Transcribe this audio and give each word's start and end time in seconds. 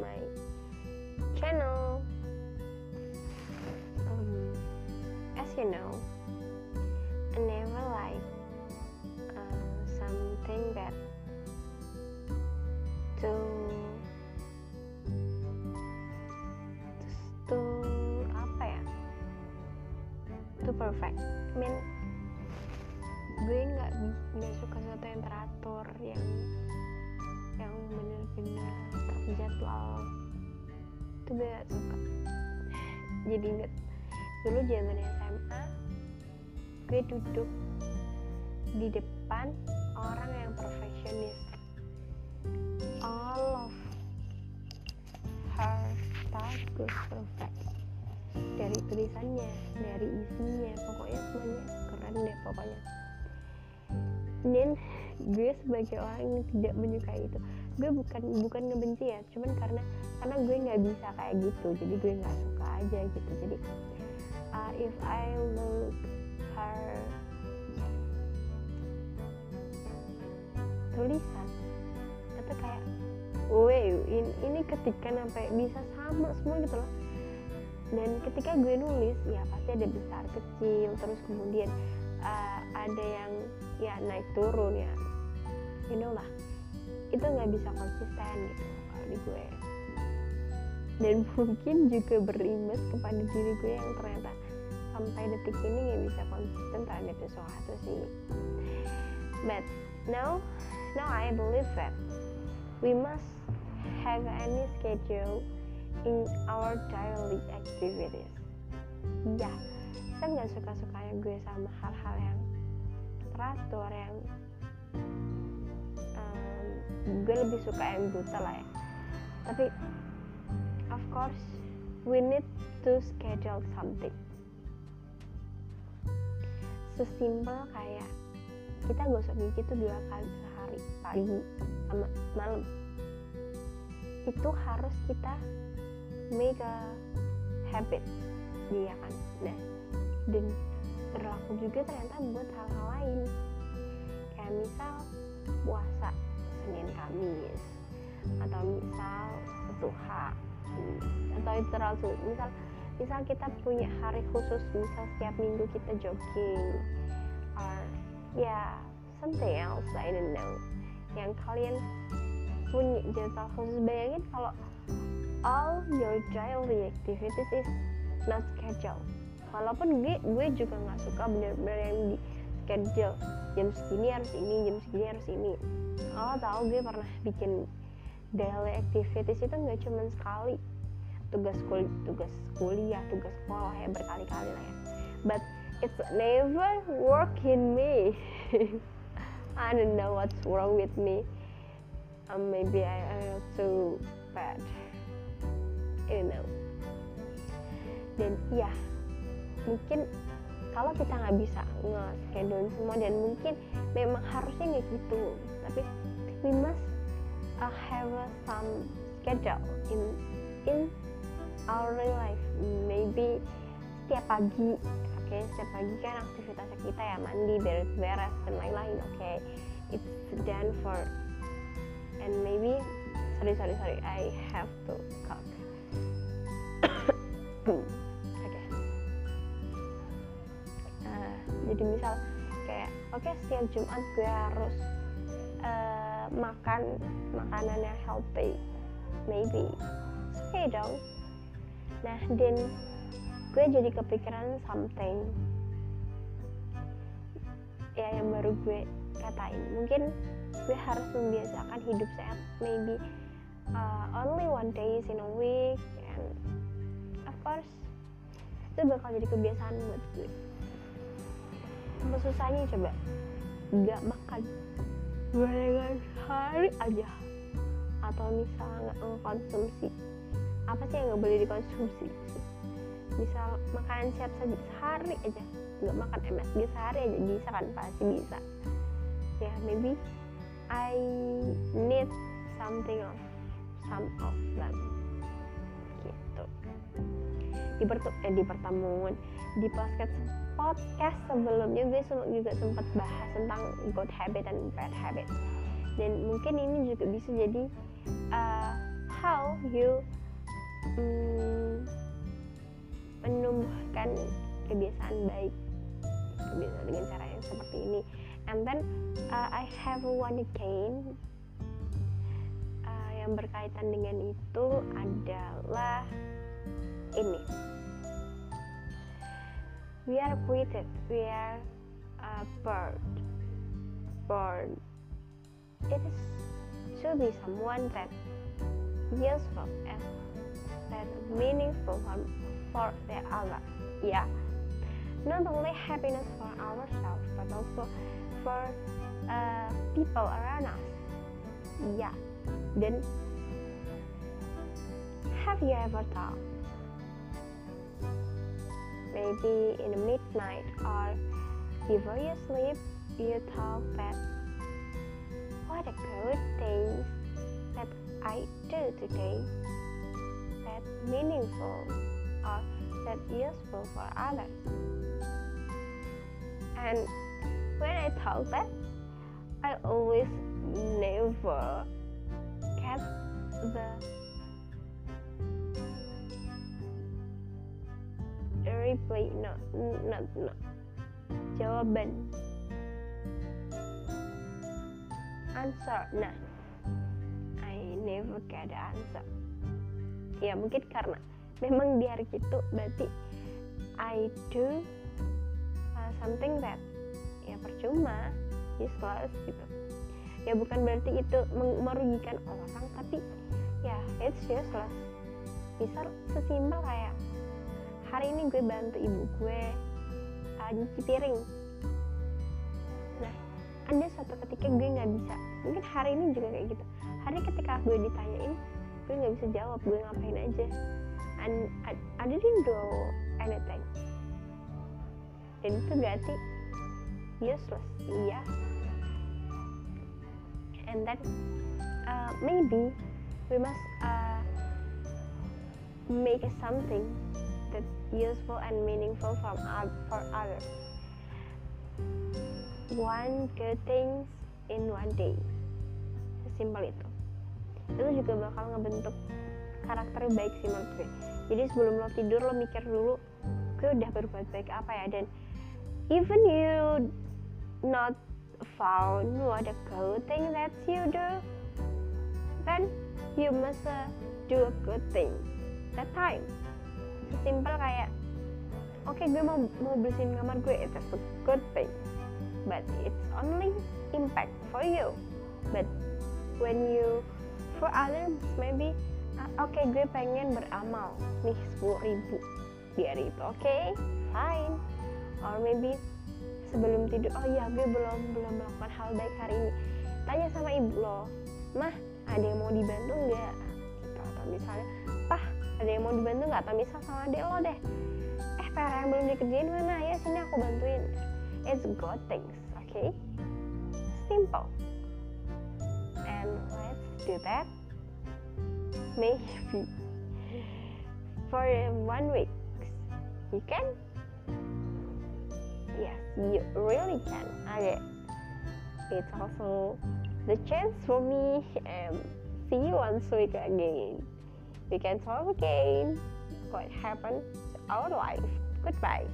my 0.00 0.18
channel. 1.40 2.04
Um, 4.06 4.52
as 5.36 5.48
you 5.56 5.70
know, 5.70 5.90
I 7.34 7.38
never 7.40 7.82
like 7.92 8.26
uh, 9.32 9.98
something 9.98 10.74
that 10.74 10.94
to 13.20 13.32
to 17.48 17.58
apa 18.34 18.64
ya 18.64 18.82
to 20.64 20.70
perfect. 20.72 21.18
I 21.20 21.56
mean 21.56 21.74
gue 23.36 23.60
nggak 23.62 23.92
nggak 24.40 24.52
suka 24.58 24.76
sesuatu 24.80 25.04
yang 25.06 25.22
teratur 25.22 25.86
yang 26.00 26.22
itu 31.26 31.30
gak 31.42 31.66
suka 31.66 31.98
jadi 33.26 33.46
inget 33.50 33.72
dulu 34.46 34.60
zaman 34.70 34.96
SMA 35.02 35.62
gue 36.86 37.00
duduk 37.10 37.48
di 38.78 38.86
depan 38.94 39.50
orang 39.98 40.30
yang 40.38 40.52
perfectionist 40.54 41.56
all 43.02 43.66
of 43.66 43.74
her 45.58 45.82
stuff 46.26 46.56
was 46.78 46.94
perfect. 47.08 47.56
Dari 48.36 48.78
tulisannya 48.92 49.48
dari 49.80 50.08
isinya 50.08 50.72
pokoknya 50.84 51.20
semuanya 51.32 51.62
keren 51.88 52.14
deh 52.14 52.36
pokoknya. 52.44 52.80
Dan 54.46 54.68
gue 55.32 55.50
sebagai 55.64 55.96
orang 55.98 56.22
yang 56.22 56.44
tidak 56.52 56.74
menyukai 56.76 57.20
itu 57.24 57.38
gue 57.76 57.90
bukan 57.92 58.22
bukan 58.40 58.62
ngebenci 58.72 59.04
ya 59.12 59.20
cuman 59.36 59.52
karena 59.60 59.82
karena 60.20 60.36
gue 60.42 60.56
nggak 60.64 60.80
bisa 60.80 61.06
kayak 61.12 61.34
gitu 61.44 61.68
jadi 61.76 61.94
gue 62.00 62.12
nggak 62.24 62.34
suka 62.40 62.66
aja 62.80 62.98
gitu. 63.12 63.30
Jadi 63.40 63.56
uh, 64.52 64.72
if 64.76 64.94
I 65.04 65.24
look 65.56 65.94
her 66.56 66.96
tulisan 70.96 71.48
itu 72.40 72.52
kayak 72.56 72.82
wow 73.52 73.96
ini, 74.08 74.32
ini 74.44 74.60
ketika 74.64 75.08
sampai 75.12 75.44
bisa 75.52 75.80
sama 75.96 76.32
semua 76.40 76.56
gitu 76.64 76.76
loh. 76.80 76.90
Dan 77.86 78.18
ketika 78.26 78.58
gue 78.58 78.74
nulis 78.82 79.18
ya 79.30 79.42
pasti 79.46 79.70
ada 79.78 79.86
besar 79.86 80.24
kecil 80.34 80.90
terus 80.98 81.20
kemudian 81.30 81.70
uh, 82.18 82.60
ada 82.74 83.04
yang 83.04 83.32
ya 83.78 83.94
naik 84.02 84.26
turun 84.34 84.74
ya. 84.74 84.92
You 85.86 86.02
know 86.02 86.10
lah 86.10 86.26
itu 87.14 87.24
nggak 87.24 87.48
bisa 87.54 87.68
konsisten 87.74 88.36
gitu 88.50 88.64
kalau 88.90 89.06
di 89.06 89.18
gue. 89.22 89.46
Dan 90.96 91.16
mungkin 91.36 91.76
juga 91.92 92.16
berimbas 92.24 92.80
kepada 92.90 93.20
diri 93.20 93.52
gue 93.60 93.72
yang 93.76 93.90
ternyata 94.00 94.32
sampai 94.96 95.22
detik 95.28 95.56
ini 95.60 95.80
nggak 95.84 96.00
bisa 96.08 96.22
konsisten 96.32 96.80
terhadap 96.88 97.16
sesuatu 97.20 97.72
sih. 97.84 98.02
But 99.44 99.64
now 100.08 100.40
now 100.96 101.08
I 101.08 101.30
believe 101.36 101.68
that 101.76 101.92
we 102.80 102.96
must 102.96 103.28
have 104.02 104.24
any 104.24 104.64
schedule 104.80 105.44
in 106.08 106.26
our 106.48 106.80
daily 106.88 107.40
activities. 107.52 108.32
Ya 109.36 109.52
saya 110.16 110.32
nggak 110.32 110.50
suka 110.56 110.72
sukanya 110.80 111.14
gue 111.20 111.36
sama 111.44 111.68
hal-hal 111.84 112.16
yang 112.16 112.40
teratur 113.36 113.90
yang 113.92 114.16
gue 117.06 117.36
lebih 117.38 117.62
suka 117.62 117.84
yang 117.86 118.10
brutal 118.10 118.42
lah 118.42 118.54
ya. 118.58 118.66
Tapi 119.46 119.64
of 120.90 121.02
course 121.14 121.42
we 122.02 122.18
need 122.18 122.42
to 122.82 122.98
schedule 122.98 123.62
something. 123.78 124.14
Sesimpel 126.98 127.70
kayak 127.70 128.10
kita 128.90 129.02
gosok 129.06 129.34
gigi 129.38 129.62
itu 129.62 129.74
dua 129.78 129.98
kali 130.10 130.30
sehari 130.42 130.78
pagi 131.02 131.38
sama 131.86 132.06
malam. 132.34 132.62
Itu 134.26 134.50
harus 134.66 134.94
kita 135.06 135.34
make 136.34 136.58
a 136.58 136.76
habit 137.70 138.02
dia 138.66 138.94
kan? 138.98 139.14
Nah 139.46 139.58
dan 140.26 140.44
berlaku 141.14 141.54
juga 141.62 141.86
ternyata 141.86 142.14
buat 142.34 142.48
hal-hal 142.50 142.86
lain. 142.98 143.18
Kayak 144.34 144.52
misal 144.58 144.94
puasa 145.62 146.10
Senin 146.66 146.88
Kamis. 146.98 147.62
Atau 148.42 148.60
misal 148.66 149.26
duha. 149.78 150.34
Atau 151.38 151.52
itu 151.94 152.10
misal 152.26 152.48
misal 152.96 153.20
kita 153.28 153.46
punya 153.62 153.88
hari 154.02 154.24
khusus 154.34 154.62
misal 154.74 155.04
setiap 155.14 155.34
minggu 155.38 155.64
kita 155.70 155.92
jogging. 156.02 156.68
Or 157.54 157.78
ya 158.34 158.50
yeah, 158.50 158.70
something 159.22 159.54
else 159.54 159.86
I 159.94 160.10
don't 160.10 160.34
know. 160.34 160.52
Yang 161.14 161.32
kalian 161.46 161.76
punya 162.74 162.98
jadwal 163.14 163.48
khusus 163.54 163.78
bayangin 163.86 164.22
kalau 164.34 164.52
all 165.46 165.80
your 165.88 166.18
daily 166.34 166.90
activities 166.90 167.50
is 167.54 167.68
not 168.26 168.42
scheduled. 168.58 169.06
Walaupun 169.54 170.02
gue 170.02 170.18
gue 170.20 170.46
juga 170.58 170.74
nggak 170.76 170.98
suka 171.06 171.24
bener-bener 171.30 171.78
yang 171.78 171.98
di 172.12 172.16
schedule. 172.66 173.14
Jam 173.54 173.70
segini 173.72 174.08
harus 174.10 174.30
ini 174.34 174.56
jam 174.66 174.76
segini 174.82 175.04
harus 175.06 175.26
ini. 175.30 175.52
Oh 176.18 176.34
tahu 176.42 176.60
gue 176.68 176.80
pernah 176.82 177.08
bikin 177.22 177.64
daily 178.34 178.72
activities 178.82 179.40
itu 179.40 179.54
nggak 179.54 179.78
cuma 179.86 180.02
sekali. 180.18 180.58
Tugas 181.30 181.58
kuliah 181.70 181.90
tugas 182.04 182.32
kuliah 182.58 183.02
tugas 183.08 183.34
sekolah 183.46 183.74
ya 183.78 183.88
berkali-kali 183.94 184.50
lah 184.50 184.64
ya. 184.66 184.74
But 185.22 185.42
it's 185.80 185.98
never 186.12 186.82
work 186.90 187.32
in 187.46 187.78
me. 187.78 188.18
I 189.56 189.72
don't 189.72 189.96
know 189.96 190.12
what's 190.12 190.36
wrong 190.44 190.76
with 190.76 190.92
me. 191.00 191.24
Um, 192.28 192.50
maybe 192.50 192.84
I 192.84 192.98
am 193.32 193.40
too 193.56 193.96
bad. 194.34 194.60
Don't 196.10 196.28
know. 196.28 196.44
Dan 198.16 198.32
iya 198.52 198.68
mungkin 199.66 200.08
kalau 200.76 200.92
kita 200.92 201.08
nggak 201.08 201.36
bisa 201.40 201.64
nge-schedule 201.80 202.68
semua 202.76 202.94
dan 203.00 203.14
mungkin 203.16 203.54
memang 203.96 204.20
harusnya 204.28 204.76
nggak 204.76 204.84
gitu 204.92 205.22
tapi 205.64 205.80
we 206.44 206.52
must 206.52 206.84
uh, 207.64 207.72
have 207.88 208.12
some 208.44 208.84
schedule 209.24 209.56
in 209.88 210.00
in 210.68 210.78
our 211.64 211.96
real 211.96 212.12
life 212.20 212.44
maybe 212.84 213.40
setiap 214.04 214.28
pagi 214.28 214.76
oke 214.76 215.24
okay? 215.24 215.48
setiap 215.56 215.68
pagi 215.72 215.94
kan 216.04 216.14
aktivitasnya 216.28 216.78
kita 216.84 217.02
ya 217.08 217.16
mandi 217.24 217.56
beres-beres 217.64 218.34
dan 218.44 218.54
lain-lain 218.60 218.96
oke 219.00 219.16
okay? 219.16 219.36
it's 219.96 220.04
done 220.44 220.76
for 220.84 221.00
and 222.20 222.36
maybe 222.44 222.76
sorry 223.40 223.56
sorry 223.56 223.74
sorry 223.80 223.96
I 224.04 224.28
have 224.52 224.68
to 224.92 224.94
cook 225.24 225.40
jadi 231.66 231.82
misal 231.82 232.14
kayak 232.66 232.90
oke 233.14 233.22
okay, 233.22 233.34
setiap 233.46 233.64
Jumat 233.74 234.02
gue 234.14 234.30
harus 234.30 234.76
uh, 235.62 236.26
makan 236.34 236.82
makanan 237.34 237.78
yang 237.82 237.98
healthy 238.06 238.50
maybe. 239.26 239.66
Oke 240.50 240.62
dong. 240.70 240.92
Nah 242.06 242.18
dan 242.38 242.54
gue 243.54 243.64
jadi 243.70 243.90
kepikiran 243.90 244.62
something. 244.66 245.26
Ya 247.96 248.12
yang 248.20 248.28
baru 248.30 248.52
gue 248.62 248.84
katain. 249.18 249.62
Mungkin 249.74 250.02
gue 250.66 250.78
harus 250.86 251.06
membiasakan 251.14 251.80
hidup 251.84 252.10
sehat 252.18 252.38
maybe 252.58 252.96
uh, 253.74 254.06
only 254.24 254.46
one 254.46 254.70
days 254.72 255.04
in 255.06 255.18
a 255.20 255.30
week 255.38 255.80
and 256.10 256.24
of 257.26 257.36
course 257.44 257.66
itu 258.76 258.82
bakal 258.84 259.08
jadi 259.14 259.26
kebiasaan 259.30 259.74
buat 259.88 260.02
gue 260.16 260.28
apa 262.06 262.16
susahnya 262.22 262.62
coba. 262.70 262.90
Nggak 263.74 264.00
makan. 264.06 264.40
Gorengan 265.34 265.98
hari 266.22 266.70
aja. 266.78 267.08
Atau 268.06 268.26
misalnya 268.30 268.94
konsumsi 269.26 269.90
apa 270.66 270.82
sih 270.90 270.98
yang 270.98 271.06
nggak 271.14 271.22
boleh 271.22 271.38
dikonsumsi? 271.42 272.06
Misal 273.18 273.48
makanan 273.74 274.08
siap 274.14 274.30
saji 274.38 274.56
sehari 274.70 275.14
aja. 275.26 275.42
Nggak 275.82 275.96
makan 275.98 276.20
MSG 276.30 276.58
sehari 276.70 276.98
aja 277.06 277.18
bisa 277.18 277.48
kan? 277.50 277.64
Pasti 277.74 278.02
bisa. 278.06 278.38
Ya 279.42 279.46
yeah, 279.50 279.56
maybe 279.66 279.92
I 280.70 280.94
need 281.74 282.10
something 282.58 283.02
of 283.02 283.18
some 283.90 284.06
of 284.22 284.36
them. 284.54 284.74
Gitu. 286.06 286.44
Di, 287.82 287.84
eh, 288.26 288.32
di 288.34 288.42
pertemuan. 288.46 289.14
Di 289.58 289.68
podcast 289.74 290.45
podcast 290.56 291.18
sebelumnya 291.28 291.84
gue 291.92 292.02
juga 292.32 292.50
sempat 292.56 292.86
bahas 292.96 293.28
tentang 293.36 293.62
good 293.92 294.10
habit 294.10 294.42
dan 294.48 294.56
bad 294.72 294.92
habit. 294.96 295.28
Dan 296.00 296.28
mungkin 296.28 296.56
ini 296.56 296.78
juga 296.92 297.04
bisa 297.08 297.28
jadi 297.32 297.62
uh, 298.32 298.72
how 299.08 299.56
you 299.68 300.00
mm, 300.96 301.84
menumbuhkan 303.24 304.08
kebiasaan 304.68 305.16
baik 305.28 305.52
kebiasaan 306.36 306.84
dengan 306.88 307.04
cara 307.12 307.24
yang 307.28 307.42
seperti 307.44 307.76
ini. 307.76 308.00
And 308.46 308.58
then 308.62 308.78
uh, 309.28 309.48
I 309.50 309.66
have 309.82 310.06
one 310.06 310.38
again 310.40 311.18
uh, 312.86 313.10
yang 313.12 313.34
berkaitan 313.34 313.86
dengan 313.90 314.32
itu 314.32 314.66
adalah 314.94 316.06
ini 317.16 317.40
we 320.06 320.18
are 320.18 320.38
created 320.46 320.86
we 321.10 321.20
are 321.20 321.58
a 322.20 322.44
bird 322.62 322.98
bird 324.28 324.76
it 325.90 326.00
is 326.06 327.00
should 327.00 327.18
be 327.18 327.30
someone 327.44 327.90
that 327.92 328.10
useful 329.12 329.68
and 329.86 330.00
that 330.90 331.06
meaningful 331.30 332.00
for, 332.04 332.18
for 332.72 332.94
the 333.08 333.34
other 333.34 333.60
yeah. 334.04 334.26
Not 335.24 335.46
only 335.46 335.70
happiness 335.70 336.26
for 336.38 336.62
ourselves 336.62 337.26
but 337.36 337.52
also 337.52 337.88
for 338.44 338.70
uh, 339.28 339.70
people 339.94 340.22
around 340.22 340.66
us 340.66 340.80
yeah. 341.98 342.12
Then 342.76 343.02
have 345.44 345.60
you 345.60 345.72
ever 345.72 346.04
thought 346.14 346.38
maybe 349.26 349.82
in 349.82 349.90
the 349.90 349.96
midnight 349.96 350.64
or 350.84 351.14
before 351.88 352.16
you 352.16 352.32
sleep 352.46 352.76
you 353.18 353.42
thought 353.54 353.82
that 353.96 354.14
what 355.66 355.86
a 355.88 355.92
good 355.92 356.38
things 356.58 357.06
that 357.74 357.88
I 358.22 358.44
do 358.68 359.06
today. 359.06 359.40
That 360.64 360.82
meaningful 361.06 361.86
or 362.44 362.60
that 363.04 363.18
useful 363.30 363.88
for 363.94 364.08
others. 364.16 364.50
And 366.78 366.98
when 367.78 367.90
I 367.90 368.10
thought 368.22 368.50
that 368.50 368.66
I 369.64 369.76
always 369.84 370.28
never 370.72 371.84
get 372.80 372.98
the 373.72 374.25
reply 378.96 379.28
no 379.36 379.52
not 380.08 380.24
no 380.32 380.52
jawaban. 381.60 382.08
Answer 385.52 386.02
nah. 386.16 386.34
I 387.60 387.76
never 388.00 388.40
get 388.48 388.72
the 388.72 388.76
answer. 388.76 389.24
Ya 390.40 390.56
mungkin 390.56 390.84
karena 390.88 391.20
memang 391.60 392.00
di 392.00 392.08
hari 392.08 392.24
itu 392.32 392.58
berarti 392.72 393.08
I 393.96 394.28
do 394.52 394.84
uh, 395.96 396.10
something 396.20 396.60
that 396.60 396.80
ya 397.48 397.56
percuma 397.60 398.32
useless 398.80 399.32
gitu. 399.44 399.64
Ya 400.44 400.52
bukan 400.56 400.84
berarti 400.84 401.20
itu 401.20 401.38
merugikan 401.56 402.36
orang 402.48 402.84
tapi 402.96 403.18
ya 403.80 403.96
it's 404.20 404.40
useless. 404.48 404.92
Misal 405.80 406.08
sesimpel 406.32 406.80
kayak 406.80 407.12
hari 408.16 408.32
ini 408.32 408.48
gue 408.48 408.64
bantu 408.64 408.96
ibu 408.96 409.28
gue 409.36 409.60
uh, 410.56 410.70
nyuci 410.72 411.00
piring. 411.04 411.36
Nah 413.20 413.34
ada 413.92 414.06
suatu 414.16 414.32
ketika 414.40 414.72
gue 414.72 414.88
nggak 414.88 415.08
bisa. 415.20 415.36
Mungkin 415.68 415.84
hari 415.84 416.10
ini 416.16 416.32
juga 416.32 416.48
kayak 416.48 416.66
gitu. 416.72 416.84
Hari 417.28 417.38
ketika 417.44 417.76
gue 417.84 417.96
ditanyain 418.08 418.56
gue 419.04 419.14
nggak 419.20 419.32
bisa 419.36 419.46
jawab. 419.52 419.78
Gue 419.84 420.00
ngapain 420.00 420.48
aja? 420.48 420.66
And 421.44 421.68
I, 421.84 421.92
I 422.16 422.24
didn't 422.24 422.64
do 422.64 422.80
anything 423.36 423.84
dan 425.60 425.72
itu 425.76 425.92
berarti 426.00 426.34
useless. 427.44 427.86
Iya. 428.00 428.40
And 430.88 431.04
then 431.04 431.20
uh, 432.08 432.32
maybe 432.40 432.96
we 433.52 433.60
must 433.60 433.84
uh, 434.00 434.40
make 436.08 436.48
something 436.64 437.04
useful 438.14 438.58
and 438.62 438.74
meaningful 438.86 439.34
from 439.42 439.58
for 440.06 440.22
others. 440.30 440.66
One 442.94 443.50
good 443.58 443.78
things 443.86 444.26
in 444.70 444.86
one 444.90 445.10
day. 445.18 445.34
Sesimpel 446.46 446.94
itu. 446.94 447.06
Itu 447.94 448.02
juga 448.22 448.32
bakal 448.50 448.64
ngebentuk 448.74 449.14
karakter 449.86 450.22
baik 450.34 450.52
sih 450.62 450.68
menurut 450.70 450.90
gue. 450.98 451.08
Jadi 451.46 451.62
sebelum 451.70 451.94
lo 452.02 452.08
tidur 452.14 452.40
lo 452.42 452.52
mikir 452.54 452.82
dulu 452.82 453.14
gue 453.78 453.90
udah 453.94 454.10
berbuat 454.10 454.46
baik 454.50 454.70
apa 454.70 454.90
ya? 454.90 455.04
Dan 455.10 455.24
even 456.10 456.40
you 456.46 456.78
not 457.86 458.14
found 458.78 459.36
what 459.42 459.66
a 459.68 459.76
good 459.92 460.22
thing 460.26 460.48
that 460.54 460.72
you 460.88 461.02
do 461.12 461.28
then 462.64 462.88
you 463.36 463.52
must 463.52 463.84
uh, 463.86 464.08
do 464.48 464.66
a 464.66 464.72
good 464.82 465.02
thing. 465.12 465.30
That 465.94 466.10
time 466.16 466.42
sesimpel 467.32 467.74
kayak 467.78 468.08
oke 469.06 469.16
okay, 469.16 469.26
gue 469.30 469.42
mau 469.42 469.58
mau 469.82 469.96
bersihin 469.98 470.34
kamar 470.38 470.56
gue 470.62 470.74
it's 470.76 470.96
a 470.96 471.02
good 471.46 471.62
thing 471.74 471.90
but 472.66 472.82
it's 473.02 473.22
only 473.38 473.70
impact 474.14 474.52
for 474.74 474.82
you 474.82 475.14
but 475.70 475.86
when 476.58 476.90
you 476.90 477.22
for 477.78 477.90
others 477.92 478.34
maybe 478.58 478.94
uh, 479.38 479.48
oke 479.62 479.70
okay, 479.74 479.84
gue 479.92 480.04
pengen 480.10 480.56
beramal 480.56 481.14
nih 481.44 481.56
sepuluh 481.74 481.98
ribu 482.02 482.38
di 482.96 483.04
itu 483.04 483.40
oke 483.44 483.60
okay, 483.60 483.92
fine. 484.32 484.74
Or 485.44 485.60
maybe 485.60 485.94
sebelum 486.72 487.12
tidur 487.12 487.30
oh 487.36 487.46
iya 487.46 487.68
gue 487.68 487.86
belum 487.86 488.18
belum 488.32 488.52
melakukan 488.56 488.90
hal 488.90 489.08
baik 489.14 489.34
hari 489.36 489.54
ini. 489.54 489.72
Tanya 490.24 490.46
sama 490.50 490.70
ibu 490.72 490.92
lo 490.96 491.20
mah 491.76 491.92
ada 492.26 492.40
yang 492.42 492.58
mau 492.58 492.72
dibantu 492.72 493.14
nggak? 493.30 493.54
Gitu 494.00 494.20
atau 494.20 494.44
misalnya 494.48 494.86
pah 495.28 495.42
ada 495.76 495.90
yang 495.90 496.02
mau 496.04 496.12
dibantu 496.12 496.44
nggak? 496.48 496.62
Atau 496.64 496.74
misal 496.76 496.98
sama 497.04 497.20
adek 497.28 497.42
lo 497.44 497.56
deh. 497.60 497.78
Eh 498.62 498.68
PR 498.72 498.92
yang 499.02 499.08
belum 499.12 499.24
dikerjain 499.32 499.68
mana? 499.68 499.94
Ya 500.00 500.14
sini 500.20 500.38
aku 500.40 500.54
bantuin. 500.60 501.02
It's 501.66 501.84
good 501.84 502.20
things 502.30 502.56
okay? 502.86 503.08
Simple. 504.30 504.66
And 506.24 506.50
let's 506.70 507.06
do 507.26 507.36
that. 507.44 507.66
Maybe 509.16 509.44
for 511.52 511.64
one 511.92 512.32
week. 512.32 512.50
You 513.52 513.62
can? 513.68 513.86
Yes 515.96 516.26
you 516.36 516.60
really 516.74 517.20
can. 517.24 517.46
Okay. 517.76 517.98
It's 519.10 519.32
also 519.40 519.96
the 520.46 520.56
chance 520.68 520.92
for 521.06 521.20
me 521.20 521.64
and 521.86 522.20
see 522.68 522.76
you 522.76 522.94
once 522.94 523.24
week 523.30 523.54
again 523.54 524.26
we 524.90 524.98
can 524.98 525.18
talk 525.20 525.48
again. 525.50 526.20
What 526.70 526.90
happened 527.02 527.42
to 527.74 527.80
our 527.92 528.10
life. 528.10 528.40
Goodbye 528.84 529.26